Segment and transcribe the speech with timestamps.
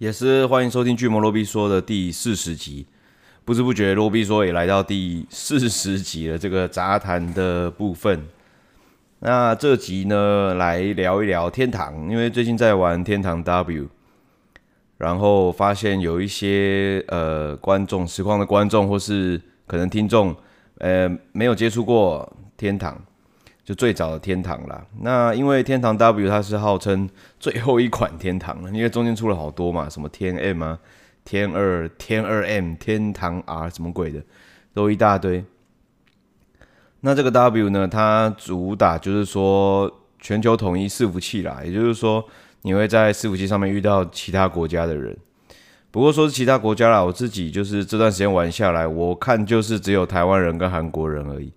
[0.00, 2.86] 也是欢迎收听《巨魔罗比说》的第四十集。
[3.44, 8.26] 不知不觉，罗比说也来到第四十集了，这个杂谈的部分。
[9.18, 13.88] 那这集呢，来聊一聊天堂，因为最近在玩天堂 W，
[14.96, 20.34] 然后发现有一些呃观众、实况的观众或是可能听众，
[20.78, 22.98] 呃，没有接触过天堂。
[23.70, 30.76] 就最早的天堂啦，那因为天堂 W 它是号称最后一款天堂了，因为中间出了好多嘛，什么天 M 啊、
[31.24, 34.20] 天二、天二 M、天堂 R 什么鬼的，
[34.74, 35.44] 都一大堆。
[37.02, 42.24] 那这个 W 呢，它主打就是说全球统一伺服器啦，也就是说
[42.62, 45.16] 你会在伺服器上面遇到其他国家的人。
[45.92, 51.52] 不过说是其他国家啦，我自己就是这段时间玩下来，我看就是只有台湾人跟韩国人而已。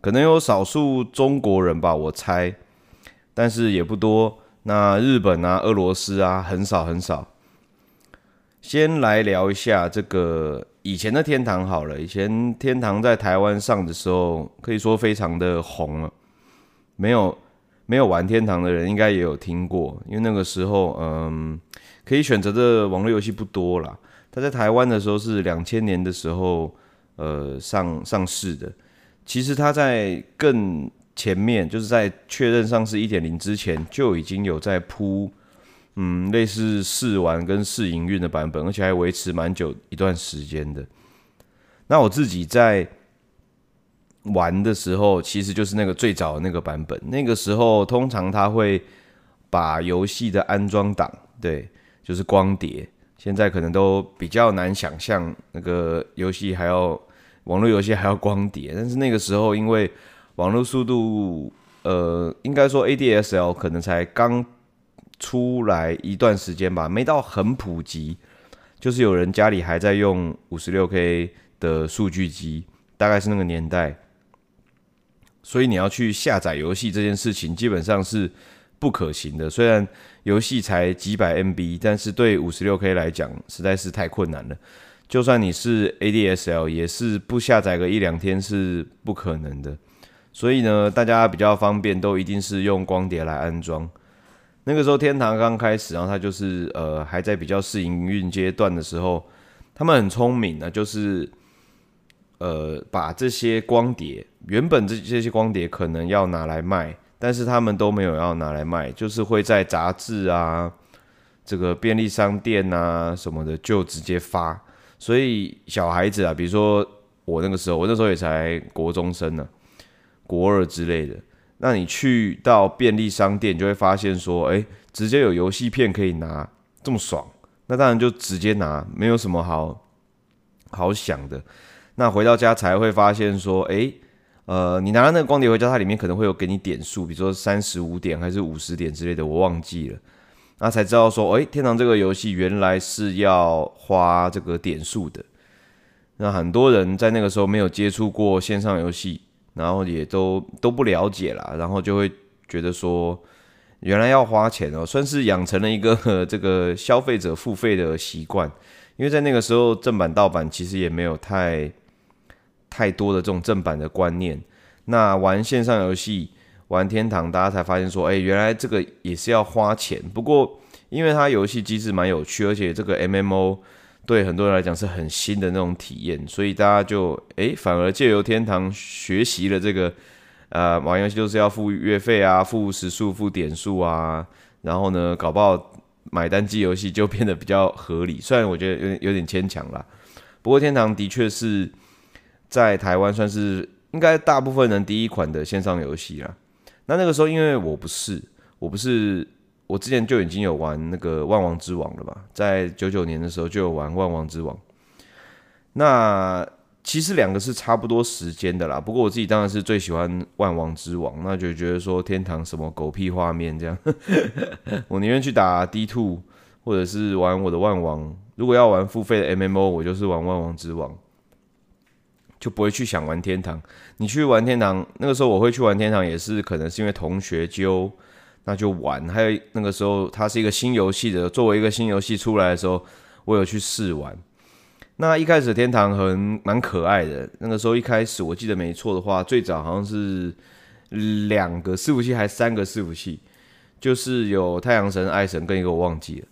[0.00, 2.54] 可能有少数中国人吧，我猜，
[3.34, 4.38] 但是也不多。
[4.62, 7.26] 那日本啊、俄罗斯啊，很少很少。
[8.60, 11.98] 先来聊一下这个以前的天堂好了。
[11.98, 16.12] 以前天堂在台湾上的时候，可以说非常的红了。
[16.96, 17.36] 没有
[17.86, 21.58] 没有玩天堂的人，应该也有听过，因为那个时候，嗯，
[22.04, 23.96] 可以选择的网络游戏不多啦。
[24.30, 26.74] 它在台湾的时候是两千年的时候，
[27.16, 28.70] 呃，上上市的。
[29.28, 35.30] 其实它在更前面，就是在确认上市一点零之前，就已经有在铺，
[35.96, 40.82] 嗯，类似试玩跟试营运的版本，而且还维持蛮久一段时间的。
[41.88, 42.88] 那我自己在
[44.22, 46.98] 玩的时候，其实就是那个最早的那个版本。
[47.10, 48.82] 那个时候通常它会
[49.50, 51.68] 把游戏的安装档，对，
[52.02, 52.88] 就是光碟。
[53.18, 56.98] 现在可能都比较难想象那个游戏还要。
[57.48, 59.90] 网络游戏还要光碟，但是那个时候因为
[60.36, 61.50] 网络速度，
[61.82, 64.44] 呃，应该说 ADSL 可能才刚
[65.18, 68.18] 出来一段时间吧，没到很普及，
[68.78, 72.64] 就是有人家里还在用 56K 的数据机，
[72.98, 73.96] 大概是那个年代，
[75.42, 78.30] 所以你要去下载游戏这件事情基本上是
[78.78, 79.48] 不可行的。
[79.48, 79.88] 虽然
[80.24, 84.56] 游戏才几百 MB，但是对 56K 来讲实在是太困难了。
[85.08, 89.76] 就算你是 ADSL，也是不下载个一两天是不可能的。
[90.32, 93.88] 所以呢，大家比较方便，都一定是用光碟来安装。
[94.64, 99.26] 那个时候天堂刚开始，然后它就是呃还在比较试营运阶段的时候，
[99.74, 101.26] 他们很聪明的，就是
[102.36, 110.70] 呃把这些光碟，原本这这些光碟可能要拿来卖，但是他们都没有要拿来卖，就是会在杂志啊、
[111.46, 114.62] 这个便利商店啊什么的就直接发。
[114.98, 116.86] 所以小孩子啊，比如说
[117.24, 119.48] 我那个时候，我那时候也才国中生呢、
[120.26, 121.14] 国二之类的。
[121.58, 126.48] 那你去到便利商店，就会发现说，哎，直接有游戏片可以拿，
[126.82, 127.26] 这么爽。
[127.66, 129.86] 那当然就直接拿，没有什么好
[130.70, 131.42] 好想的。
[131.96, 133.92] 那回到家才会发现说，哎，
[134.46, 139.98] 呃，你拿了那个光碟回家，它里面可能会有给你点数，比如说三十五点还是五十点之类的，我忘记了。
[140.60, 145.24] 那才知道说，哎、天堂这个游戏原来是要花这个点数的。
[146.16, 149.20] 那很多人在那个时候没有接触过线上游戏，
[149.54, 152.10] 然后也都都不了解啦，然后就会
[152.48, 153.16] 觉得说，
[153.80, 158.50] 原来要花钱哦、算是养成了一个这个消费者付费的习惯。
[158.96, 161.70] 因为在那个时候正版盗版其实也没有太
[162.68, 164.42] 太多的这种正版的观念。
[164.86, 166.30] 那玩线上游戏。
[166.68, 170.02] 玩天堂，大家才发现说，哎、原来这个也是要花钱。
[170.14, 173.58] 不过，因为它游戏机制蛮有趣，而且这个 MMO
[174.06, 179.92] 对很多人来讲是很新的那种体验，所以大家就哎、反而借由天堂学习了这个，
[180.50, 184.26] 呃，玩游戏就是要付月费啊，付时数、付点数啊，
[184.62, 185.72] 然后呢，搞不好
[186.10, 188.20] 买单机游戏就变得比较合理。
[188.20, 189.84] 虽然我觉得有点有点牵强啦，
[190.42, 191.70] 不过天堂的确是
[192.48, 196.34] 在台湾算是应该大部分人第一款的线上游戏啦。
[196.88, 198.22] 那那个时候，因为我不是，
[198.58, 199.28] 我不是，
[199.66, 204.56] 我之前就已经有玩那个《万王之王》了吧，在九九年的时候就有玩《万王之王》。
[205.74, 206.48] 那
[206.82, 213.76] 其实两个是差不多时间的啦，不过我自己当然是最喜欢《万王之王》，那就觉得说天堂什么狗屁画面这样，
[214.88, 216.22] 我宁愿去打 D two，
[216.64, 218.16] 或者是玩我的万王。
[218.36, 220.90] 如果要玩付费的 MMO，我就是玩《万王之王》。
[222.38, 223.60] 就不会去想玩天堂。
[223.96, 227.90] 你去玩天堂，那个时候我会去玩天堂，也是可能是因为同学揪，
[228.44, 229.08] 那就玩。
[229.08, 232.84] 还有那个时候它是一个新游戏的，作为一个新游戏出来的时候，
[233.24, 234.16] 我有去试玩。
[234.96, 237.28] 那一开始天堂很蛮可爱的。
[237.38, 240.34] 那个时候一开始我记得没错的话，最早好像是
[241.28, 243.20] 两个伺服器还三个伺服器，
[243.80, 246.26] 就是有太阳神、爱神跟一个我忘记了。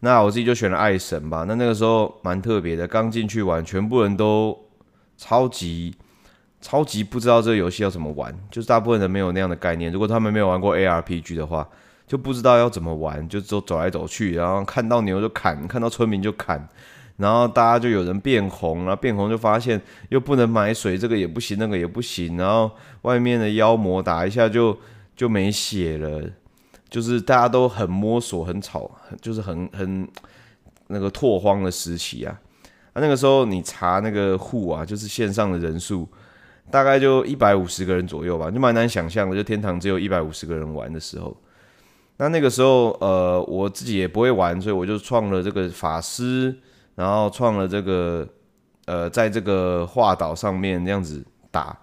[0.00, 1.44] 那我自己就选了爱神吧。
[1.46, 4.58] 那那个时候蛮特别的，刚进去玩，全部人都
[5.18, 5.94] 超级
[6.62, 9.92] 超级不知道这个游戏要怎么玩，就是大部分人没有那样的概念。
[9.92, 11.68] 如果他们没有玩过 ARPG 的话，
[12.06, 16.66] 就不知道要怎么玩，就走走来走去，然后看到牛就砍，看到村民就砍，
[17.16, 19.78] 然后大家就有人变红，然后变红就发现
[20.08, 22.70] 又不能买水，这个也不行，那个也不行，然后
[23.02, 24.78] 外面的妖魔打一下就
[25.14, 26.22] 就没血了。
[26.88, 30.08] 就是大家都很摸索，很吵，就是很很
[30.86, 32.40] 那个拓荒的时期啊。
[33.00, 36.08] 那个时候你查那个户啊，就是线上的人数，
[36.70, 39.36] 大概就一百五十个人左右吧，就蛮难想象的。
[39.36, 41.36] 就天堂只有一百五十个人玩的时候，
[42.18, 46.56] 那那个时候呃，我自己也不会玩，所以我就创了这个法师，
[46.94, 48.26] 然后创了这个
[48.86, 51.76] 呃，在这个画岛上面这样子打。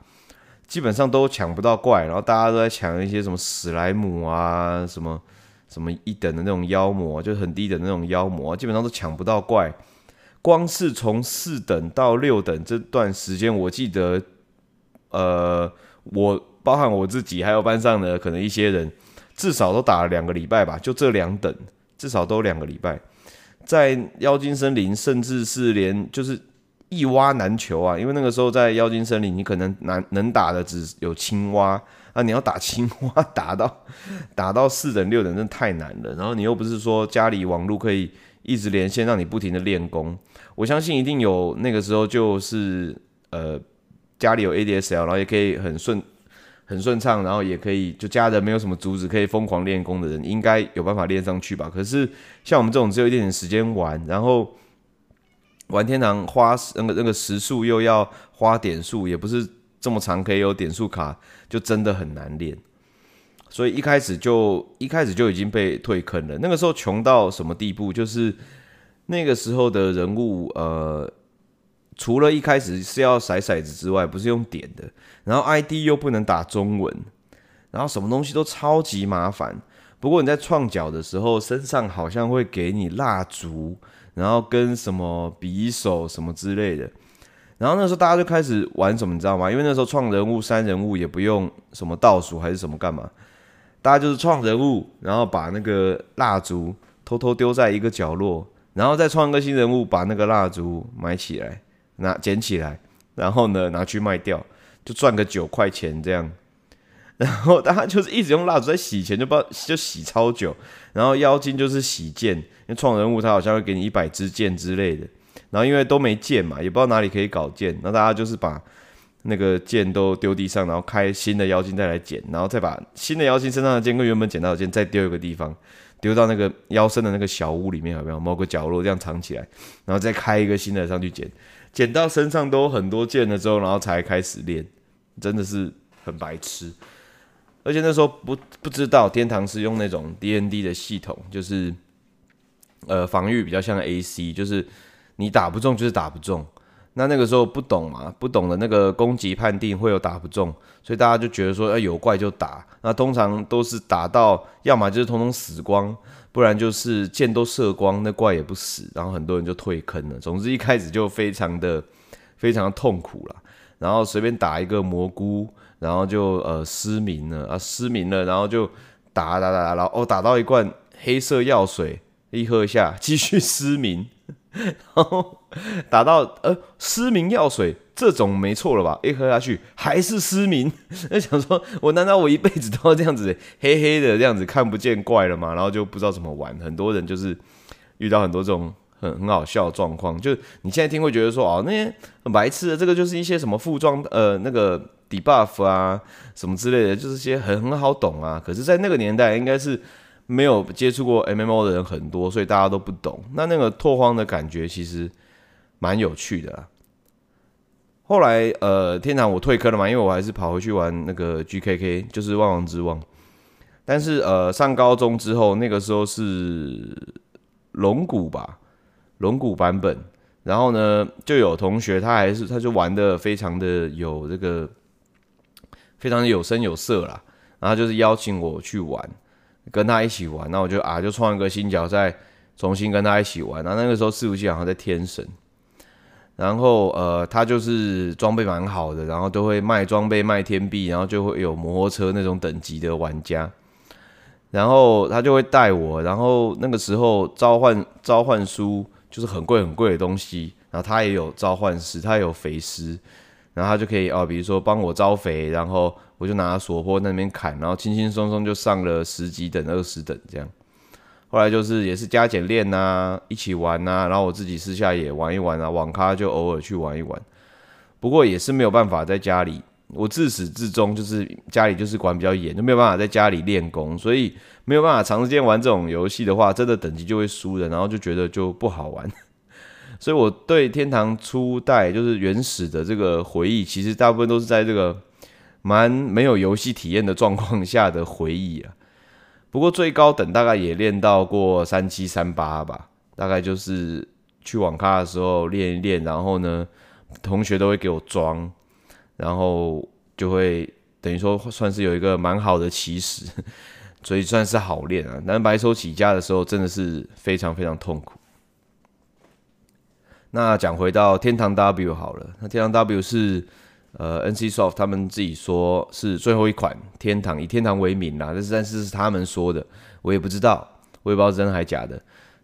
[0.67, 5.21] 基本上都抢不到怪，然后大家都在抢一些什么史莱姆啊，什么
[5.69, 9.71] 什么一等的那种妖魔，就很低等的那种妖魔，基本上都抢不到怪。
[10.45, 14.21] 光是从四等到六等这段时间，我记得，
[15.09, 15.71] 呃，
[16.03, 18.91] 我包含我自己还有班上的可能一些人，
[19.35, 21.51] 至少都打了两个礼拜吧，就这两等，
[21.97, 22.99] 至少都两个礼拜。
[23.65, 26.39] 在妖精森林，甚至是连就是。
[26.89, 31.81] 一挖难求啊，因为那个时候在妖精森林，你可能难能打的只有青蛙
[32.13, 33.83] 啊，你要打青蛙 打到
[34.35, 36.13] 打到四等六等，真的太难了。
[36.13, 38.11] 然后你又不是说家里网络可以
[38.43, 40.15] 一直连线，让你不停的练功。
[40.55, 42.95] 我相信一定有那个时候就是
[43.29, 43.59] 呃
[44.17, 46.01] 家里有 ADSL，然后也可以很顺
[46.65, 51.69] 很顺畅，然后也可以就家人没有什么阻止，可以疯狂练功的人，应该有办法练上去吧。
[51.71, 52.09] 可是
[52.43, 54.57] 像我们这种只有一点点时间玩，然后。
[55.69, 59.49] 玩天堂花那个那个时数又要花点数，也不是
[59.81, 61.19] 这么长可以有点数卡，
[61.49, 62.55] 就真的很难练。
[63.49, 66.37] 所以一开始就一开始就已经被退坑了。
[66.37, 67.91] 那个时候穷到什么地步？
[67.91, 68.31] 就是
[69.07, 71.11] 那个时候的人物，呃，
[71.95, 74.83] 除了一开始是要骰骰子之外，不是用点的，
[75.23, 76.95] 然后 ID 又不能打中文，
[77.71, 79.59] 然后什么东西都超级麻烦。
[79.99, 83.77] 不过你在创角的时候，身上好像会给你蜡烛。
[84.15, 86.89] 然后跟什么匕首什么之类的，
[87.57, 89.51] 然后那时候大家就开始玩什么，你知道吗？
[89.51, 93.11] 因为那时候创人物删人物也不用什么倒数还是什么干嘛，
[93.81, 96.73] 大家就是创人物，然后把那个蜡烛
[97.03, 101.59] 偷偷丢在一个角落，然后再创一个新人物，把那个蜡烛买起来，
[101.95, 102.79] 拿捡起来，
[103.15, 104.45] 然后呢拿去卖掉，
[104.85, 106.31] 就赚个九块钱这样。
[107.17, 110.53] 然后大家就是一直用蜡烛在洗钱，就不知道就洗超久。
[110.91, 115.07] 然后妖精就是洗剑，因为创人物他好像会给你一百支剑之类的。
[115.49, 118.61] 然后因为都没剑嘛，也不知道哪里可以搞剑，那大家就是把
[119.21, 125.55] 那个剑都丢地上，然后开新的妖精再来捡，然后再把新的妖精身上的剑跟原本捡到的剑再丢一个地方，
[126.01, 128.19] 丢到那个腰身的那个小屋里面，有没有？
[128.19, 129.47] 某个角落这样藏起来，
[129.85, 131.29] 然后再开一个新的上去捡，
[131.73, 134.65] 捡到身上都很多件了之后，然后才开始练，
[135.19, 136.71] 真的是很白痴。
[137.63, 141.73] 而且那时候不不知道天堂是用那种 DND 的系统，就是
[142.85, 144.67] 呃防御比较像 AC，就是
[145.15, 146.45] 你打不中就是打不中。
[146.95, 152.65] 那那个时候不懂嘛，不懂的那个攻击判定会有打不中，所以大家就觉得说，哎，有怪就打。
[152.81, 155.95] 那通常都是打到，要么就是通通死光，
[156.31, 158.89] 不然就是箭都射光，那怪也不死。
[158.95, 160.19] 然后很多人就退坑了。
[160.19, 161.83] 总之一开始就非常的
[162.37, 163.35] 非常的痛苦了。
[163.77, 165.47] 然后随便打一个蘑菇。
[165.77, 168.65] 然后就呃失明了啊，失明了，然后就
[169.11, 170.71] 打打打打，然后哦打到一罐
[171.03, 174.07] 黑色药水，一喝一下继续失明，
[174.95, 175.37] 然后
[175.89, 178.97] 打到呃失明药水这种没错了吧？
[179.03, 180.71] 一喝下去还是失明，
[181.11, 185.53] 那想说我难道我一辈子都要这样子黑黑的这样子看不见怪了吗？
[185.53, 187.37] 然后就不知道怎么玩，很多人就是
[187.97, 191.93] 遇到很多这种很很好笑的状况，就你现在听会觉得说哦那些
[192.23, 194.89] 很白痴的，这个就是一些什么副装呃那个。
[195.07, 196.01] debuff 啊，
[196.33, 198.41] 什么之类的，就是些很很好懂啊。
[198.43, 199.79] 可是，在那个年代，应该是
[200.27, 203.23] 没有接触过 MMO 的人很多，所以大家都不懂。
[203.33, 205.09] 那那个拓荒的感觉其实
[205.79, 206.67] 蛮有趣的。
[208.03, 213.01] 后来，呃，天堂我退坑了嘛，因为我还是跑回去玩那个 GKK，就是万王之王。
[213.83, 216.95] 但是，呃，上高中之后，那个时候是
[217.71, 218.59] 龙骨吧，
[219.19, 219.97] 龙骨版本。
[220.43, 224.69] 然后呢，就有同学他还是他就玩的非常的有这个。
[225.97, 227.19] 非常的有声有色啦，
[227.57, 229.09] 然后就是邀请我去玩，
[229.71, 232.15] 跟他一起玩，那我就啊就创一个新角，再
[232.55, 233.63] 重新跟他一起玩。
[233.63, 235.27] 然后那个时候伺服器好像在天神，
[236.35, 243.49] 然后呃他就是装备蛮好的，然后都会卖装备卖天币，然后就会有摩托车那种等级的玩家。
[244.51, 252.97] 然后他就会带我，然后那个时候召唤召唤书就是很贵很贵的东西，然后他也有召唤师，他也有肥师，
[253.55, 260.47] 然后他就可以哦，比如说帮我招肥，然后我就拿索坡那边砍，然后轻轻松松就上了十几等、二十等这样。
[261.29, 267.19] 后来就是也是加减练呐，一起玩呐、啊，然后我自己私下也玩一玩啊，网咖就偶尔去玩一玩，
[267.99, 269.63] 不过也是没有办法在家里。
[269.87, 274.35] 我自始至终就是家里就是管比较严，就没有办法在家里练功，所以
[274.65, 279.09] 没有办法长时间玩这种游戏的话，真的等级就会输的，然后就觉得就不好玩。
[279.99, 285.01] 所以我对天堂初代就是原始的这个回忆，其实大部分都是在这个
[285.61, 288.73] 蛮没有游戏体验的状况下的回忆啊。
[289.49, 294.07] 不过最高等大概也练到过三七三八吧，大概就是
[294.43, 296.67] 去网咖的时候练一练，然后呢，
[297.21, 298.51] 同学都会给我装。
[299.17, 299.81] 然后
[300.17, 303.25] 就会等于说算是有一个蛮好的起始，
[304.03, 305.23] 所以算是好练啊。
[305.25, 308.19] 但白手起家的时候真的是非常非常痛苦。
[310.35, 313.41] 那讲回到天堂 W 好了，那天堂 W 是
[313.93, 319.65] 呃 NCSoft 他们自己说是最后一款天堂，以天堂为名啦，但是但是是他们说的，
[320.01, 320.67] 我也不知道，
[321.03, 321.97] 我也不知道真还假的。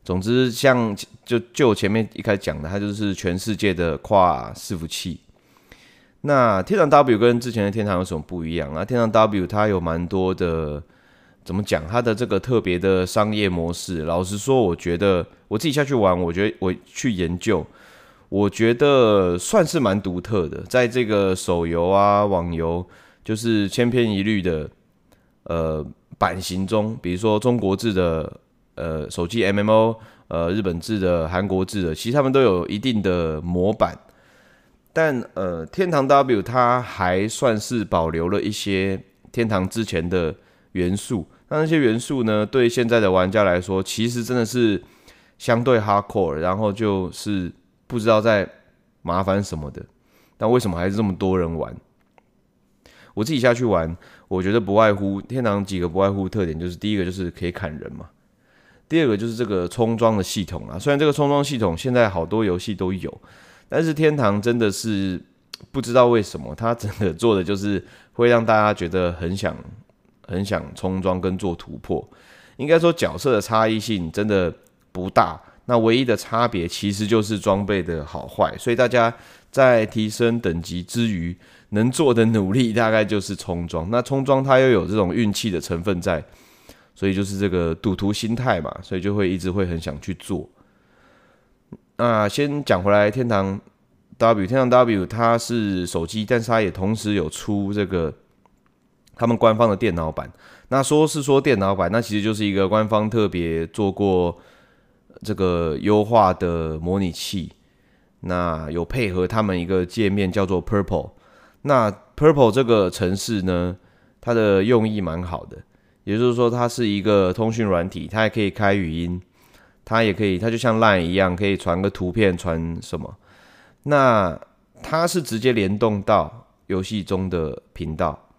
[0.05, 0.95] 总之像
[1.25, 5.19] 就就前面一开始讲的，它就是全世界的跨伺服器。
[6.21, 8.86] 那天堂 W 跟之前的天堂有什么不一样啊？
[8.86, 10.81] 天堂 W 它有蛮多的，
[11.43, 11.86] 怎么讲？
[11.88, 17.65] 它的这个特别的商业模式，老实说，我觉得我自己下去玩，我觉得我去研究，
[18.29, 20.62] 我觉得算是蛮独特的。
[20.69, 22.86] 在这个手游啊、网游，
[23.24, 24.69] 就是千篇一律的
[25.43, 25.86] 呃
[26.17, 28.31] 版型中，比如说中国制的
[28.75, 33.98] 呃手机 MMO，呃日本制的、韩国制的，其实他们都有一定的模板。
[34.93, 40.36] 但呃，天堂 W 它还算是保留了一些天堂之前的
[40.73, 41.27] 元素。
[41.49, 44.81] 那那些元素呢，对现在的玩家来说，其实真的是
[45.37, 47.51] 相对 hardcore，然后就是
[47.87, 48.47] 不知道在
[49.01, 49.85] 麻烦什么的。
[50.37, 51.75] 但为什么还是这么多人玩？
[53.13, 53.95] 我自己下去玩，
[54.27, 58.09] 我觉得不外乎天堂几个不外乎特点，就是第一个就是可以砍人嘛，
[58.87, 60.79] 第二个就是这个冲装的系统啊。
[60.79, 63.21] 虽然这个冲装系统现在好多游戏都有。
[63.73, 65.17] 但是天堂真的是
[65.71, 69.55] 不知道为什么，它真的做的就是会让大家觉得很想
[70.31, 72.07] 很想冲装跟做突破。
[72.57, 74.53] 应该说角色的差异性真的
[74.91, 78.55] 不大，那唯一的差别其实就是装备的好坏。
[78.57, 79.13] 所以大家
[79.50, 81.35] 在提升等级之余，
[81.69, 83.89] 能做的努力大概就是冲装。
[83.89, 86.23] 那冲装它又有这种运气的成分在，
[86.93, 90.47] 所以就是这个赌徒心态嘛，所以就会一直会很想去做。
[91.97, 93.59] 那先讲回来，天堂
[94.17, 98.13] W，天堂 W 它是手机，但是它也同时有出这个
[99.21, 100.27] 他们官方的电脑版。
[100.69, 104.35] 那说是说电脑版，那其实就是一个官方特别做过
[105.21, 107.51] 这个优化的模拟器。
[108.21, 111.11] 那有配合他们一个界面叫做 Purple。
[111.61, 113.77] 那 Purple 这个程式呢，
[114.19, 115.57] 它的用意蛮好的，
[116.03, 119.21] 也就是说它是一个通讯软体，它还可以开语音。
[119.85, 123.15] 它也可以，它就像 Line 一样，可以传个图片，传什么？
[123.83, 124.39] 那
[124.81, 128.29] 它是直接联动到游戏中的频道，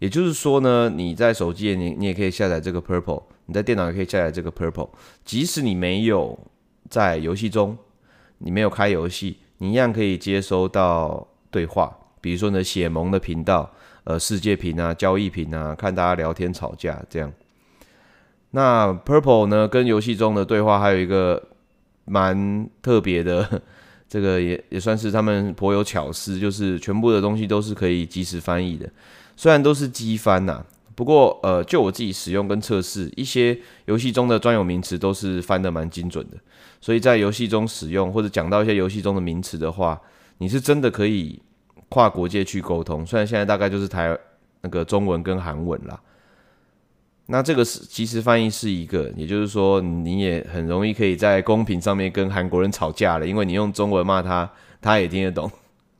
[0.00, 4.88] 也就是说呢，你在手机你你也可以下载这个 Purple，你在电脑也可以下载这个 Purple，
[5.24, 6.36] 即使你没有
[6.88, 7.78] 在游戏中，
[8.38, 13.70] 你没有开游戏，你一样可以接收到对话，比如说你的血盟的频道，
[14.04, 17.32] 呃，世界屏啊，交易屏啊，看大家聊天吵架这样。
[18.52, 21.40] 那 Purple 呢，跟游戏中的对话还有一个
[22.06, 23.62] 蛮特别的，
[24.08, 28.90] 这个也也算是他们颇有巧思，就是全部的东西都是可以即时翻译的，
[29.40, 30.62] 虽然都是机翻呐，
[30.94, 36.36] 不过呃，就我自己使用跟测试，一些游戏中的专有名词都是翻得蛮精准的，
[36.78, 39.98] 所以在游戏中使用或者讲到一些游戏中的名词的话，
[40.36, 41.40] 你是真的可以
[41.88, 44.14] 跨国界去沟通，虽然现在大概就是台
[44.60, 45.98] 那个中文跟韩文啦。
[47.24, 55.50] 那这个是即时翻译是一个，也就是说你也很容易可以在公屏上面跟韩国人吵架了，因为你用中文骂他，他也听得懂，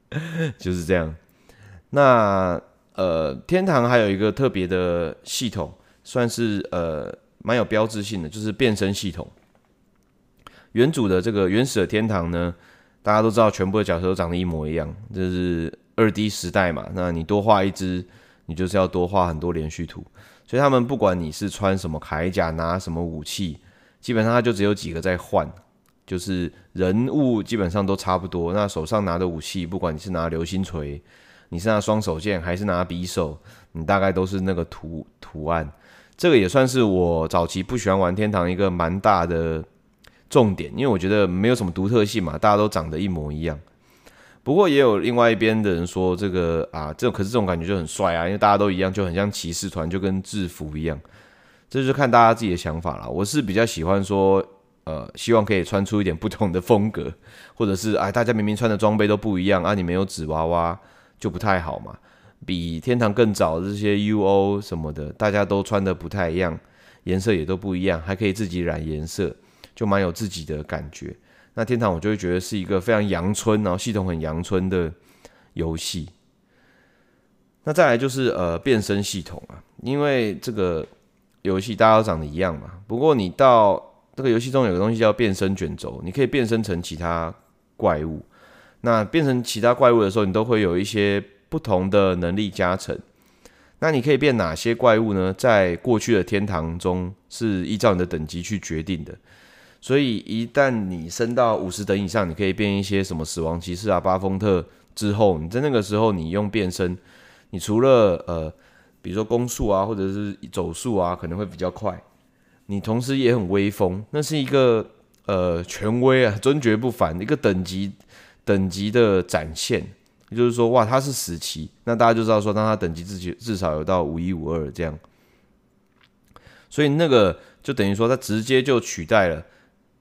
[0.61, 1.15] 就是这样。
[1.89, 2.61] 那
[3.01, 5.73] 呃，天堂还有一个特别的系统，
[6.05, 9.27] 算是呃蛮有标志性的，就是变身系统。
[10.73, 12.55] 原主的这个原始的天堂呢，
[13.03, 18.07] 大家都知道全部的角色都长得一模一样，这是二 D 时代嘛，那你多画一只，
[18.45, 20.05] 你就是要多画很多连续图。
[20.47, 23.61] 所以他们不管你是穿什么铠甲，拿什么武器，
[23.99, 25.51] 基本上他就只有几个在换，
[26.07, 28.53] 就是人物基本上都差不多。
[28.53, 31.03] 那手上拿的武器，不管你是拿流星锤，
[31.51, 33.39] 你是拿双手剑还是拿匕首，
[33.73, 35.71] 你大概都是那个图图案。
[36.17, 39.63] 这个也算是我早期不喜欢玩天堂一个蛮大的
[40.29, 43.59] 重点，因为我觉得没有什么独特性嘛，大家都长得一模一样。
[44.43, 50.99] 不过也有另外一边的人说，这个啊，这可是这种感觉就很帅啊，因为大家都一样，就很像骑士团，就跟制服一样。
[51.69, 53.09] 这就看大家自己的想法了。
[53.09, 54.45] 我是比较喜欢说，
[54.85, 57.13] 呃，希望可以穿出一点不同的风格，
[57.55, 60.79] 或者是哎，大家明明穿的装备都不一样啊，你没有纸娃娃
[61.21, 61.97] 就不太好嘛。
[62.47, 66.59] 比天堂更早这些 UO 什么的，大家都穿的不太一样，
[67.05, 69.37] 颜色也都不一样，还可以自己染颜色，
[69.75, 71.15] 就蛮有自己的感觉。
[71.53, 74.91] 那天堂我就会觉得是一个非常阳春，然后系统很阳春的
[75.53, 76.09] 游戏。
[77.65, 80.87] 那再来就是呃变身系统啊，因为这个
[81.43, 82.71] 游戏大家都长得一样嘛。
[82.87, 83.85] 不过你到
[84.17, 87.35] 这个游戏中有个东西叫变身卷轴，你可以变身成其他
[87.77, 88.25] 怪物。
[88.83, 92.99] 那变成其他怪物的时候，你都会有一些不同的能力加成。
[93.81, 95.35] 那你可以变哪些怪物呢？
[95.37, 99.15] 在过去的天堂中是依照你的等级去决定的。
[99.81, 104.63] 所以一旦你升到五十等以上，你可以变一些什么死亡骑士啊、巴风特
[104.95, 106.97] 之后，你在那个时候你用变身，
[107.51, 108.53] 你除了呃，
[109.01, 111.99] 比如说攻速啊，或者是走速啊，可能会比较快。
[112.67, 114.87] 你同时也很威风，那是一个
[115.25, 117.91] 呃权威啊，尊爵不凡一个等级
[118.51, 119.87] 等级的展现。
[120.31, 124.99] 也就是说，哇，他是死骑，那大家就知道说，当他等级至至少有到五一五二这样。
[126.69, 129.41] 所以那个就等于说，他直接就取代了。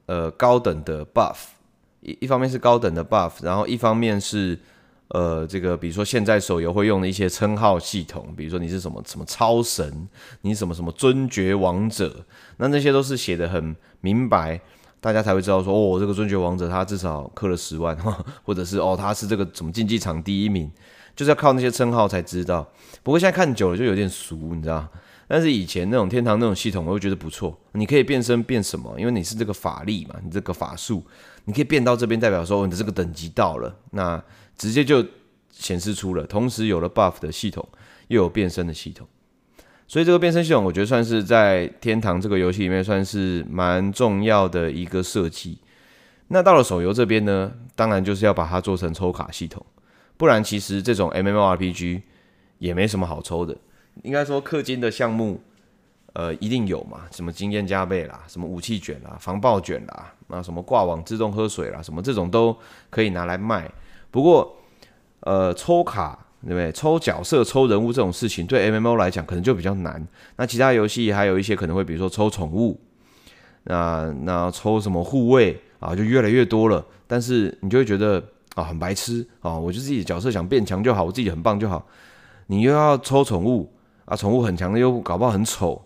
[0.08, 1.38] 呃，高等的 buff，
[2.02, 4.58] 一一方面是高等的 buff，然后一方面是
[5.10, 10.08] 呃，这个比如说现在手游会用的一些称号系统，比如说你是什么什么超神，
[10.42, 12.26] 你什么什么尊爵王者，
[12.58, 14.60] 那那些都是写的很明白，
[15.02, 17.98] 大家才会知道说，哦，这个尊爵王者他至少氪了十万，
[18.44, 20.70] 或者是哦，他是这个什么竞技场第一名，
[21.16, 22.68] 就是要靠那些称号才知道。
[23.02, 24.88] 不过现在看久了就有点俗，你知道。
[25.32, 27.56] 但是以前那种天堂那种系统，我会觉得不错。
[27.74, 28.94] 你可以变身变什么？
[29.00, 31.04] 因为你是这个法力嘛，你这个法术，
[31.46, 34.20] 你可以变到这边，代表说你的这个等级到了，那
[34.58, 35.06] 直接就
[35.52, 36.26] 显示出了。
[36.26, 37.64] 同时有了 buff 的系统，
[38.08, 39.08] 又有变身的系统，
[39.90, 45.58] 所以这个变身系统，我觉得算是在天堂这个游戏里面算是蛮重要的一个设计。
[46.28, 49.66] 那到了手游这边呢，当然就是要把它做成抽卡系统，
[50.16, 52.04] 不然其实这种 MMORPG
[52.60, 53.58] 也没什么好抽的。
[54.04, 55.42] 应该说氪金的项目，
[56.14, 57.08] 呃，一定有嘛？
[57.10, 62.56] 什么经验加倍啦，什么武器卷啦，防爆卷啦，那什么挂网自动喝水啦，什么这种都
[62.92, 63.68] 可以拿来卖。
[64.12, 64.56] 不过，
[65.22, 66.72] 呃，抽卡对不对？
[66.72, 70.06] 抽角色、抽人物这种事情，对 MMO 来讲可能就比较难。
[70.38, 72.80] 那其他游戏还有一些可能会，比如说抽宠物，
[73.64, 76.86] 那那抽什么护卫啊，就越来越多了。
[77.08, 78.24] 但是你就会觉得
[78.56, 81.86] 啊，很白痴啊，我就自己角色想变强就好，我自己很棒就好。
[82.48, 83.72] 你又要抽宠物。
[84.06, 85.80] 啊，宠物很强的又搞不好很丑，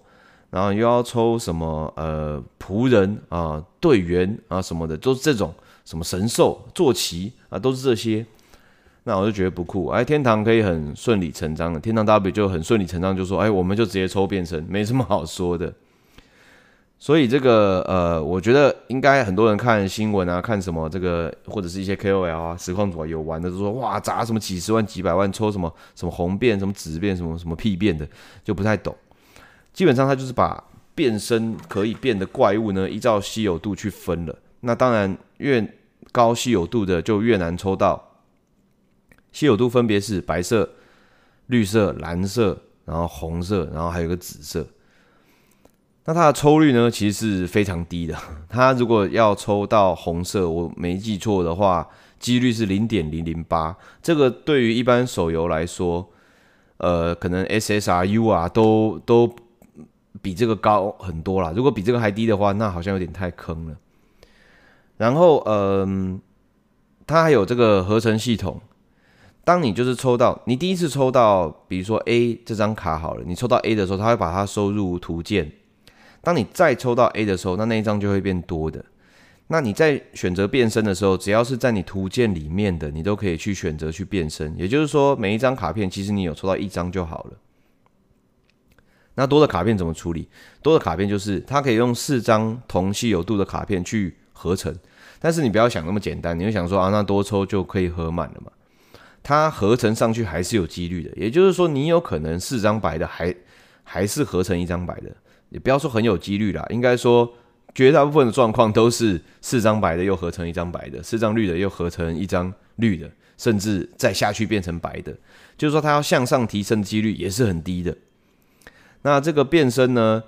[0.50, 8.26] 然后又要抽什么呃仆人啊、队员啊什么的，都是这种什么神兽坐骑啊，都是这些，
[9.06, 9.88] 那我就觉得不酷。
[9.88, 15.74] 哎，天堂可以很顺理成章的，天堂 W 就很顺理成章就说，哎，我们就直接抽变身，没什么好说的。
[16.98, 28.08] 所以这个呃，我觉得应该很多人看新闻啊，看什么这个或者是一些 KOL 啊、实况主啊有玩的，都说哇砸什么几十万、几百万抽什么什么红变、什么紫变、什么什么屁变的，
[28.46, 28.96] 就不太懂。
[29.74, 30.64] 基本上他就是把
[30.96, 34.34] 变身可以变的怪物呢，依照稀有度去分了。
[34.62, 35.68] 那当然越
[36.14, 38.02] 高稀有度的就越难抽到。
[39.34, 40.70] 稀有度分别是白色、
[41.48, 44.66] 绿色、蓝色，然后红色，然后还有个紫色。
[46.06, 48.16] 那它的抽率呢，其实是非常低的。
[48.48, 51.88] 它如果要抽到红色，我没记错的话，
[52.20, 53.76] 几率是零点零零八。
[54.02, 56.10] 这个对于一般手游来说，
[56.78, 59.34] 呃，可能 SSRU 啊，都都
[60.22, 61.54] 比这个高很多啦。
[61.56, 63.78] 如果比这个还低的话，那好像有点太坑了。
[64.98, 66.22] 然后，嗯、
[67.08, 68.62] 它还有这个合成系统。
[69.46, 75.52] 当你就是抽到你第一次抽到，比如说 A 这张卡好了，你抽到 A 的时候，它会把它收入图鉴。
[76.22, 78.86] 当你再抽到 A 的时候，那那一张就会变多的。
[79.48, 84.58] 那你在选择变身的时候，只要是在你图鉴里面的，你都可以去选择去变身。
[84.58, 87.34] 也就是说，每一张卡片其实你有抽到一张就好了。
[89.16, 90.30] 那多的卡片怎么处理？
[90.62, 94.74] 多的卡片就是它可以用四张同稀有度的卡片去合成，
[95.20, 98.50] 但是你不要想那么简单，你会想说啊，那多抽就可以合满了嘛？
[99.24, 101.10] 它合成上去还是有几率的。
[101.16, 103.34] 也就是说，你有可能四张白的还
[103.84, 105.10] 还是合成一张白的。
[105.50, 107.32] 也不要说很有几率啦，应该说
[107.76, 113.08] 绝大部分的状况都是四张白的又合成一张白的，四张绿的又合成一张绿的，
[113.38, 115.16] 甚至再下去变成白的，
[115.56, 117.96] 就是说它要向上提升几率也是很低的。
[119.04, 120.24] 那这个变身呢，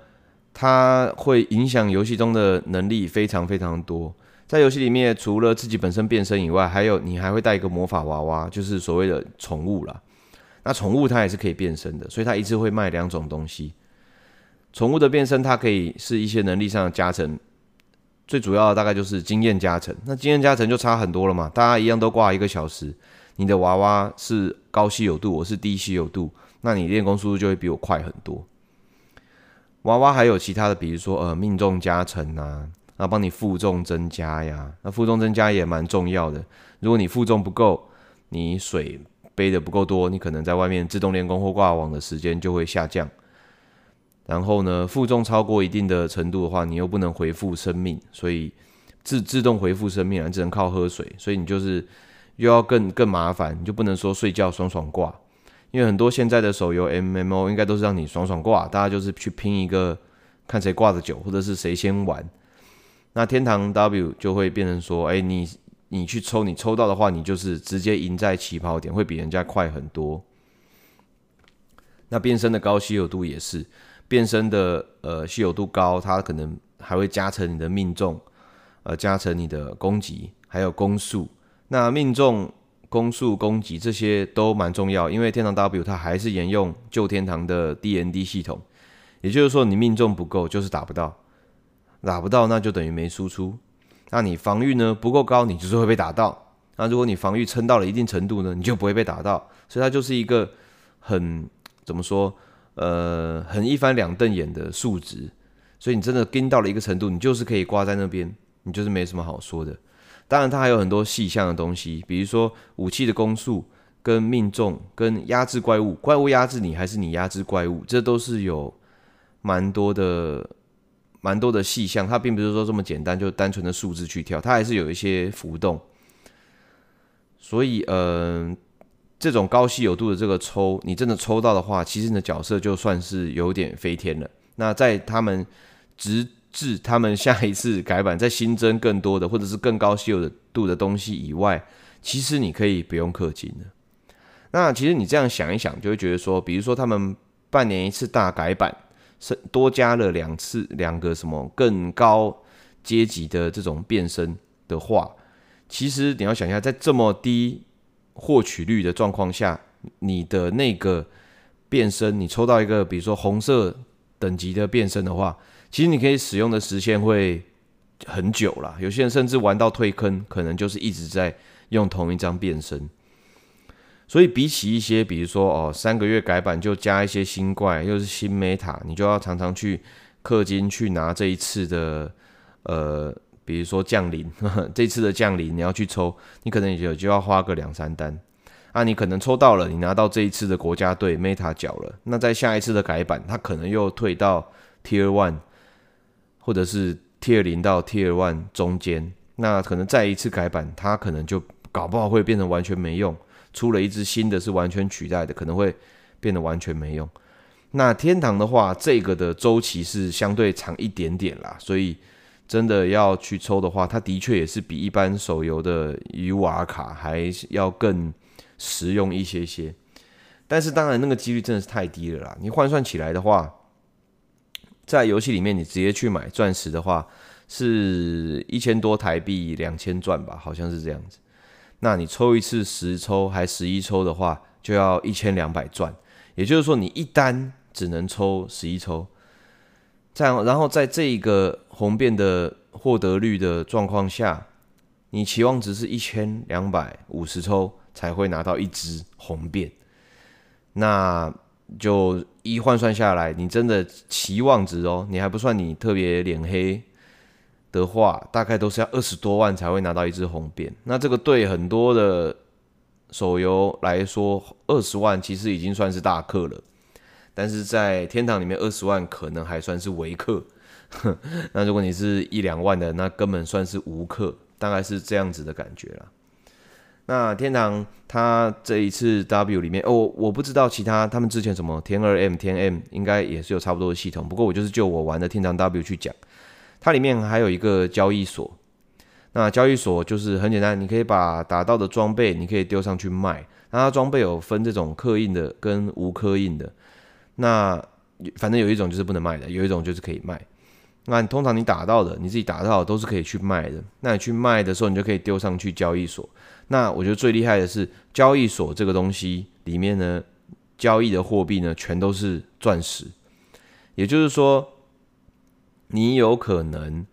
[0.54, 4.14] 它会影响游戏中的能力非常非常多。
[4.46, 10.02] 在游戏里面，除了自己本身变身以外，还有你还会带一个魔法娃娃，就是所谓的宠物啦。
[10.62, 13.72] 那宠物它也是可以变身的，所以它一次会卖两种东西。
[14.72, 17.38] 宠物的变身，它可以是一些能力上的加成，
[18.26, 19.94] 最主要的大概就是经验加成。
[20.04, 22.94] 那经验加成就差很多了嘛，大家一样都挂一个小时，
[23.36, 26.30] 你的娃娃是高稀有度，我是低稀有度，
[26.60, 28.46] 那你练功速度就会比我快很多。
[29.82, 36.44] 娃娃还有其他的，比如说呃命中加成啊，然后帮你负重增加呀，那负重增加也蛮重要的。
[36.80, 37.88] 如果你负重不够，
[38.30, 39.00] 你水
[39.34, 43.08] 背的不够多，你可能在外面自动练功或挂网的时间就会下降。
[44.24, 48.50] 然后呢，负重超过一定的程度的话，你又不能回复生命，所以
[49.04, 51.86] 自自动回复生命啊，只能靠喝水，所以你就是
[52.36, 55.14] 又要更更麻烦，你就不能说睡觉爽爽挂，
[55.70, 59.96] 因为很多现在的手游 MMO 应该都是让你爽爽挂，大家就是去拼一个
[60.48, 62.28] 看谁挂的久，或者是谁先玩。
[63.16, 65.48] 那天堂 W 就会变成说，哎，你
[65.88, 70.22] 你去抽，你抽到的话，你就是直接赢在起跑点，会比人家快很多。
[72.10, 73.64] 那变身的高稀有度也是。
[74.06, 78.20] 变身的呃稀有度高，它可能还会加成你的命中，
[78.82, 81.26] 呃加成你的攻击，还有攻速。
[81.68, 82.52] 那命中、
[82.90, 88.60] 攻速、攻击这些都蛮重要，因为天堂 W 它还是沿用旧天堂的 DND 系统，
[89.22, 91.18] 也就是说你命中不够就是打不到，
[92.02, 93.56] 打不到那就等于没输出。
[94.10, 96.52] 那你防御呢不够高，你就是会被打到。
[96.76, 99.48] 那如果你防御撑到了一定程度呢，你就不会被打到。
[99.68, 100.50] 所以它就是一个
[101.00, 101.48] 很
[101.84, 102.34] 怎么说？
[102.74, 105.30] 呃，很一翻两瞪眼的数值，
[105.78, 108.30] 所以你真的跟到了一个程度，你就是可以挂在那边，
[108.64, 109.74] 你就是没什么好说的。
[110.28, 113.64] 当然，它还有很多细项的东西，比如说武器的攻速、
[114.02, 118.74] 跟命中、跟压制怪物，怪物压制你还是你压制怪物，这都是有
[119.40, 120.46] 蛮多的、
[121.26, 122.06] 蛮多的细项。
[122.06, 125.80] 它并不是说这么简单，就单纯的数字去跳，它还是有一些浮动。
[127.40, 128.56] 所以，嗯、
[129.18, 134.30] 这种高稀有度的这个抽，你真的抽到的话，其实你的角色就算是有点飞天了。
[134.54, 135.44] 那在他们
[135.96, 141.62] 直至他们下一次改版再新增更多的或者是更高稀有的度的东西以外，
[142.00, 143.66] 其实你可以不用氪金的。
[144.52, 147.14] 那其实你这样想一想，就会觉得说，比如说他们
[147.50, 148.74] 半年一次大改版，
[149.20, 152.36] 是多加了两次两个什么更高
[152.82, 154.36] 阶级的这种变身
[154.68, 155.10] 的话，
[155.68, 157.62] 其实你要想一下，在这么低。
[158.18, 159.60] 获取率的状况下，
[159.98, 161.06] 你的那个
[161.68, 163.76] 变身，你抽到一个比如说红色
[164.18, 165.36] 等级的变身的话，
[165.70, 167.42] 其实你可以使用的时间会
[168.06, 168.74] 很久啦。
[168.80, 171.36] 有些人甚至玩到退坑，可能就是一直在
[171.68, 172.88] 用同一张变身。
[174.08, 179.80] 所以比起一些比如说哦三个月改版就加一些新怪，又是新 meta，你就要常常去
[180.22, 182.12] 氪金去拿这一次的
[182.64, 183.14] 呃。
[183.46, 184.28] 比如说降临，
[184.74, 188.18] 这次的降临你要去抽，你可能也就要花个两三单
[188.72, 188.82] 啊。
[188.82, 194.50] 你可能抽到了，你拿到这一次的国家队 Meta 角了，那在下一次的改版，它可能又退到
[194.82, 195.36] Tier One，
[196.40, 199.12] 或者是 Tier 零到 Tier One 中间。
[199.36, 201.40] 那可能再一次改版，它可能就
[201.70, 203.16] 搞不好会变成完全没用，
[203.56, 205.74] 出了一支新的是完全取代的，可能会
[206.20, 207.08] 变得完全没用。
[207.72, 211.96] 那天堂的话，这个的周期是相对长一点点啦，所以。
[212.48, 218.14] 真的要去抽的话，它的确也是比一般手游的 UR 卡还要更
[218.56, 219.74] 实用一些些。
[220.46, 222.36] 但是当然那个几率真的是太低了啦。
[222.40, 223.52] 你换算起来的话，
[224.86, 227.04] 在游戏里面你直接去买钻石的话，
[227.48, 231.18] 是一千多台币两千钻吧，好像是这样子。
[231.80, 235.94] 那你抽一次十抽还十一抽的话，就要一千两百钻。
[236.34, 239.06] 也就是说，你一单只能抽十一抽。
[240.14, 244.46] 这样，然后在这一个红变的获得率的状况下，
[245.10, 249.70] 你期望值是一千两百五十抽才会拿到一只红变，
[250.72, 251.32] 那
[251.78, 256.82] 就一换算下来，你真的期望值哦，你还不算你特别脸黑
[257.72, 260.74] 的话，大概都是要二十多万才会拿到一只红变。
[260.84, 262.34] 那这个对很多的
[263.10, 266.60] 手游来说，二十万其实已经算是大氪了。
[267.34, 270.42] 但是在天堂里面，二十万可能还算是微氪。
[271.52, 276.06] 那如果你是一两万的，那根本算是无氪，大概是这样子的感觉啦。
[277.08, 284.28] 那天堂它这一次 W 里面，哦，我不知道其他他们之前什么天二 M、天 M 应该也是有差不多的系统。
[284.28, 286.14] 不过我就是就我玩的天堂 W 去讲，
[286.86, 288.48] 它里面还有一个交易所。
[289.32, 293.44] 那交易所就是很简单，你可以把打到的装备，你可以丢上去卖。
[293.72, 296.72] 那它装备有分这种刻印的跟无刻印的。
[297.34, 297.84] 那
[298.36, 300.40] 反正有一种就是不能卖的，有一种就是可以卖。
[301.06, 303.82] 那通常你打到的，你自己打到都是可以去卖的。
[303.98, 306.28] 那你去卖的时候，你就可以丢上去交易所。
[306.68, 310.22] 那我觉得最厉害的是交易所这个东西里面呢，
[310.78, 313.06] 交易的货币呢全都是钻石。
[313.96, 314.68] 也就是说，
[315.88, 317.06] 你有可能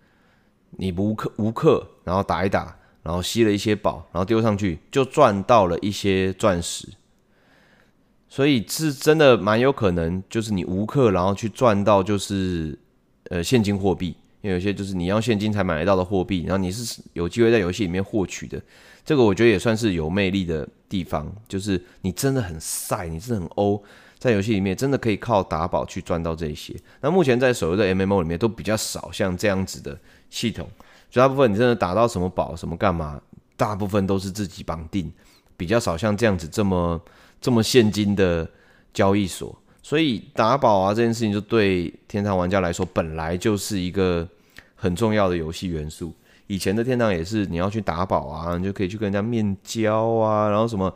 [0.71, 6.88] 你无氪无氪，然后打一打，然后吸了一些宝，然后丢上去就赚到了一些钻石。
[8.27, 12.77] 所以是真的蛮有可能，就是你无氪，然后去赚到就是。
[13.29, 18.62] 呃，现金货币，因为有些就是你要现金才买得到的货币，然后你是有机会在游戏里面获取的，
[19.05, 23.81] 这个我觉得也算是有魅力的地方，就是你真的很晒，你真的很欧，
[24.23, 26.73] 在游戏里面真的可以靠打宝去赚到这些。
[27.01, 30.65] 那目前在手游的 MMO 里面都比较少像这样子的系统，
[31.12, 33.19] 绝大部分你真的打到什么宝什么干嘛，
[33.57, 35.12] 大部分都是自己绑定，
[35.57, 37.01] 比较少像这样子这么
[37.41, 38.49] 这么现金的
[38.93, 39.53] 交易所。
[39.81, 44.25] 所以打宝啊这件事情，就对天堂玩家来说，本来就是一个
[44.73, 46.13] 很重要的游戏元素。
[46.47, 50.93] 以前的天堂也是，你要去打宝啊，你就可以去跟人家面交啊，然后什么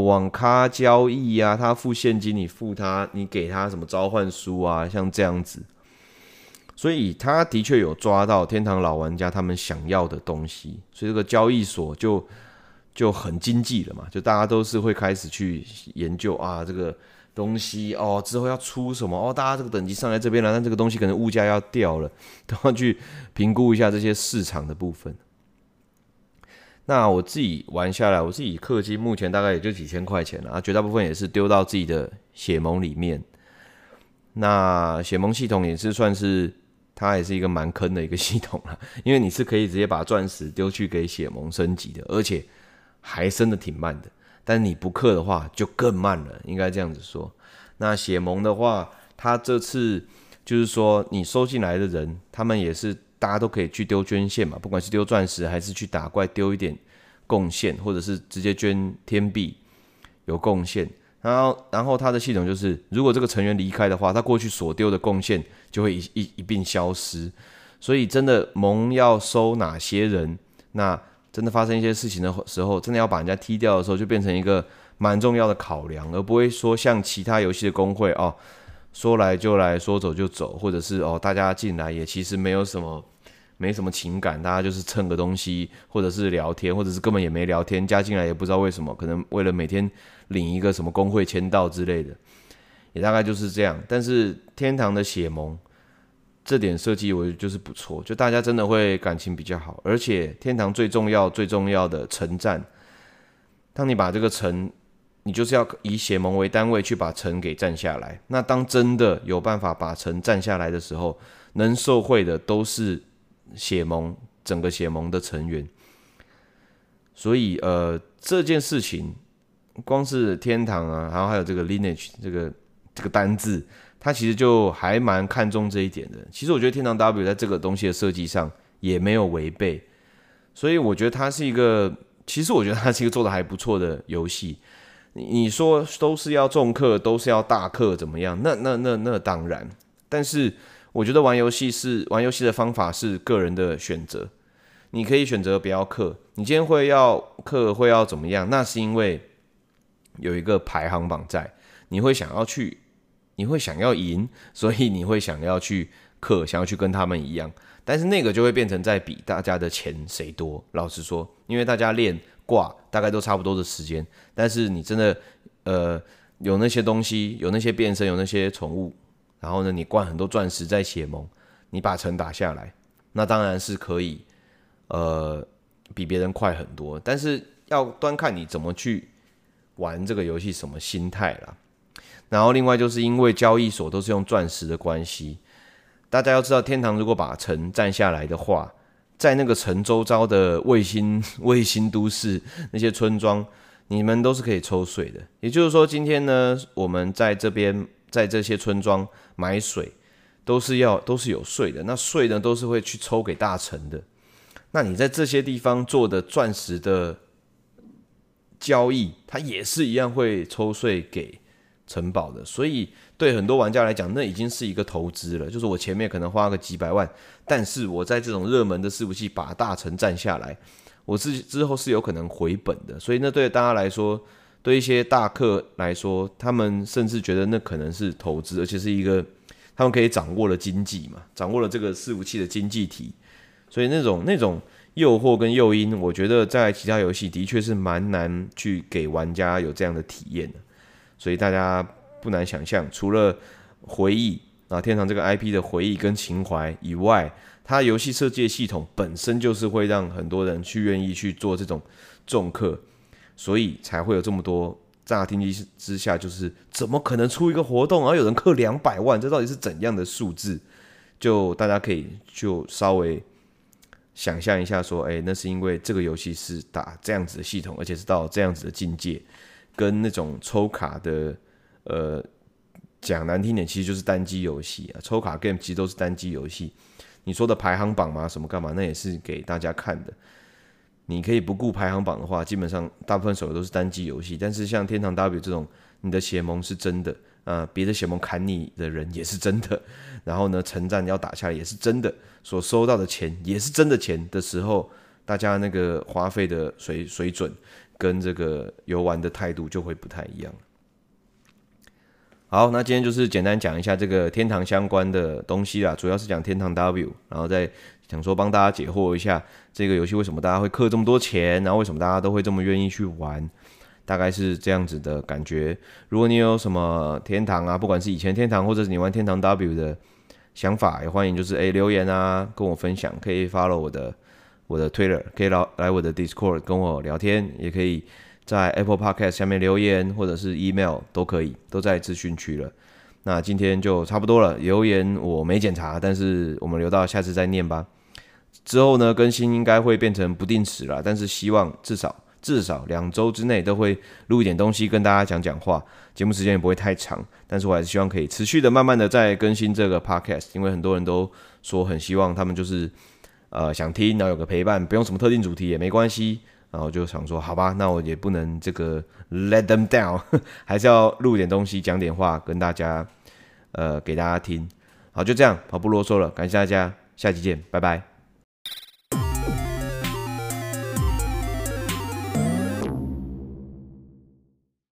[0.00, 5.62] 网咖交易啊，他付现金，你付他，你给他什么召唤书啊，像这样子。
[6.76, 12.26] 所以他的确有抓到天堂老玩家他们想要的东西，所以这个交易所就
[12.94, 16.96] 就很经济了嘛，就大家都是会开始去研究啊这个。
[17.36, 19.34] 东西哦，之后要出什么哦？
[19.34, 22.08] 大家这个等级上来这边了，但这个东西可能物价要掉了，
[22.46, 22.96] 都要去
[23.32, 25.12] 评估一下这些市场的部分。
[26.86, 33.22] 那我自己玩下来，我自己氪金目前大概也就几千块钱了啊，绝大部分也是丢到自己的血盟里面。
[34.34, 36.52] 那血盟系统也是算是，
[36.94, 42.44] 它也是一个蛮坑的一个系统了， 因为你是可以直接把钻石丢去给血盟升级的，而且
[43.00, 44.10] 还升的挺慢的。
[44.44, 47.32] 但你不氪的话就更慢了，应该这样子说。
[47.78, 50.06] 那血盟的话，他这次
[50.44, 56.76] 就是说你收进来的人，他们也是大家都可以去丢捐献嘛，不管是丢钻石还是去打怪丢一点
[57.26, 59.56] 贡献，或者是直接捐天币
[60.26, 60.86] 有贡献。
[61.22, 67.32] 然后，然后他的系统就是，如果这个成员离开的话，他过去所丢的贡献就会一一一并消失。
[67.80, 70.38] 所以真的盟要收哪些人，
[70.72, 71.00] 那。
[71.34, 74.64] 真的发生一些事情的时候，真的要把人家踢掉的时候，就变成一个
[74.98, 78.32] 蛮重要的考量，而不会说像其他游戏的公会哦，
[78.92, 83.04] 说来就来，说走就走，或者是哦大家进来也其实没有什么，
[83.56, 89.90] 没什么情感，大家就是蹭个东西，或者是聊天，或者是根本也没聊天，加进来也不知道为什么，可能为了每天
[90.28, 92.14] 领一个什么工会签到之类的，
[92.92, 93.80] 也大概就是这样。
[93.88, 95.58] 但是天堂的血盟。
[96.46, 102.62] 这点设计我觉得就是不错，就大家真的会感情比较好，而且天堂最重要最重要的城战，
[103.72, 104.70] 当你把这个城，
[105.22, 108.20] 你就是要以血盟为单位去把城给占下来。
[108.26, 111.18] 那当真的有办法把城占下来的时候，
[111.54, 113.02] 能受惠的都是
[113.56, 115.66] 血盟整个血盟的成员。
[117.14, 119.14] 所以呃这件事情，
[119.84, 122.52] 光是天堂啊，然后还有这个 lineage 这个
[122.94, 123.66] 这个单字。
[124.00, 126.18] 他其实就还蛮看重这一点的。
[126.30, 129.82] 其实我觉得天堂 W 在这个东西的设计上也没有违背，
[130.52, 131.90] 所以我觉得它是一个，
[132.26, 134.58] 其实我觉得它是一个做的还不错的游戏。
[135.14, 138.38] 你你说都是要重氪，都是要大氪怎么样？
[138.42, 139.66] 那那那那当然。
[140.10, 140.52] 但是
[140.94, 144.30] 我觉得玩游戏是玩游戏的方法是个人的选择，
[144.90, 146.16] 你可以选择不要氪。
[146.36, 148.48] 你今天会要氪，会要怎么样？
[148.48, 149.20] 那是因为
[150.18, 151.52] 有一个排行榜在，
[151.90, 152.78] 你会想要去。
[153.36, 157.50] 你会想要赢，所以你会想要去氪，想要去跟他们一样，
[157.84, 160.64] 但是那个就会变成在比大家的钱谁多。
[160.70, 165.20] 老实说，因为大家练挂大概都差不多的时间，但是你真的
[165.64, 166.00] 呃
[166.38, 168.94] 有那些东西，有那些变身，有那些宠物，
[169.44, 171.28] 然后呢你灌很多钻石在血盟，
[171.68, 172.72] 你把城打下来，
[173.12, 174.22] 那当然是可以
[174.88, 175.46] 呃
[175.92, 179.06] 比别人快很多，但是要端看你怎么去
[179.76, 181.54] 玩这个游戏，什么心态啦。
[182.30, 185.36] 然后另外就是因为交易所都是用钻石的关系，
[186.08, 188.72] 大家要知道，天堂如果把城占下来的话，
[189.18, 192.40] 在那个城周遭的卫星 卫星都市
[192.72, 193.46] 那些村庄，
[193.88, 195.20] 你们都是可以抽税的。
[195.40, 199.92] 也就是说，今天呢，我们在这边在这些村庄买水，
[200.44, 201.82] 都是要都是有税的。
[201.82, 204.00] 那税呢，都是会去抽给大臣的。
[204.70, 207.18] 那你在这些地方做的钻石的
[208.60, 211.40] 交易，它也是一样会抽税给。
[211.86, 215.50] 城堡的，所以对很多玩家来讲，那已经是一个投资了。
[215.50, 217.06] 就是我前面可能花个几百万，
[217.46, 220.56] 但是我在这种热门的伺服器把大城占下来，
[221.04, 222.98] 我之之后是有可能回本的。
[222.98, 224.18] 所以那对大家来说，
[224.64, 229.22] 对一些大客来说，他们甚至觉得那可能是投资，而且是一个
[229.76, 233.12] 他们可以掌握了经济嘛，掌握了这个伺服器的经济体，
[233.68, 234.58] 所以那种那种
[234.94, 240.58] 诱惑跟诱因，我觉得在其他游戏的确是蛮难去给玩家有这样的体验的。
[241.18, 241.86] 所以大家
[242.22, 243.36] 不难想象，除了
[243.82, 247.30] 回忆啊，天堂这个 IP 的回忆跟情怀以外，
[247.62, 251.82] 它游戏设计系统本身就是会让很多人去愿意去做这种
[252.26, 252.80] 重客，
[253.36, 254.78] 所以才会有这么多。
[255.04, 259.20] 乍听之之下，就是怎么可能出一个活动，然后有人氪两百万？
[259.20, 260.58] 这到底是怎样的数字？
[261.20, 263.22] 就大家可以就稍微
[264.14, 269.20] 想象一下，说，哎，那是因为这个游戏是打这样子的系统，而且是到这样子的境界，
[269.76, 271.36] 跟那种抽卡的，
[271.82, 272.24] 呃，
[273.02, 275.00] 讲难听点，其实就是单机游戏啊。
[275.02, 276.72] 抽卡 game 其实都是单机游戏。
[277.24, 278.72] 你说的排行榜嘛，什么干嘛？
[278.74, 280.12] 那也是给大家看的。
[281.06, 284.38] 你可以不顾排行榜的话，基本上大部分手游都是单机游戏。
[284.38, 285.66] 但是像天堂 W 这种，
[286.00, 287.12] 你的血盟是真的，
[287.44, 289.78] 啊、呃，别的血盟砍你的人也是真的，
[290.24, 294.90] 然后呢，城战要打下来也是真的，所收到的钱也是真的钱的时候，
[295.26, 297.52] 大家那个花费的水水准
[297.98, 300.50] 跟这个游玩的态度就会不太一样。
[302.46, 307.70] 好，那今天就是简单讲一下这个天堂相关的东西啦，主要是讲天堂 W，然后再。
[308.14, 313.50] 想说帮大家解惑一下这个游戏为什么大家会氪这么多钱，然后为什么大家都会这么愿意去玩，
[314.04, 315.76] 大概是这样子的感觉。
[316.10, 319.98] 如果你有什么天堂啊，不管是以前天堂或者是你玩天堂 W 的
[320.54, 324.14] 想法，也欢迎就是诶留言啊跟我分享，可以 follow 我的
[324.68, 328.04] 我的 Twitter，可以来来我的 Discord 跟我聊天，也可以
[328.44, 332.70] 在 Apple Podcast 下面留言或者是 email 都可以，都在资讯区了。
[333.24, 337.84] 那今天就差不多了，留言我没检查，但是我们留到下次再念吧。
[338.64, 343.98] 之后呢，更新应该会变成不定时了，但是希望至少至少两周之内都会
[344.28, 345.82] 录一点东西跟大家讲讲话，
[346.14, 351.30] 节目时间也不会太长，但是我还是希望可以持续的慢慢的再更新这个 podcast，因为很多人都
[351.62, 352.90] 说很希望他们就是
[353.50, 360.20] 呃想听，然后有个陪伴，不用什么特定主题也没关系，然后就想说好吧，那我也不能这个 let them down，
[360.64, 363.06] 还是要录点东西讲点话跟大家。
[363.76, 364.68] 呃，给大家听，
[365.10, 368.13] 好，就这样，好，不啰嗦了，感谢大家，下期见，拜拜。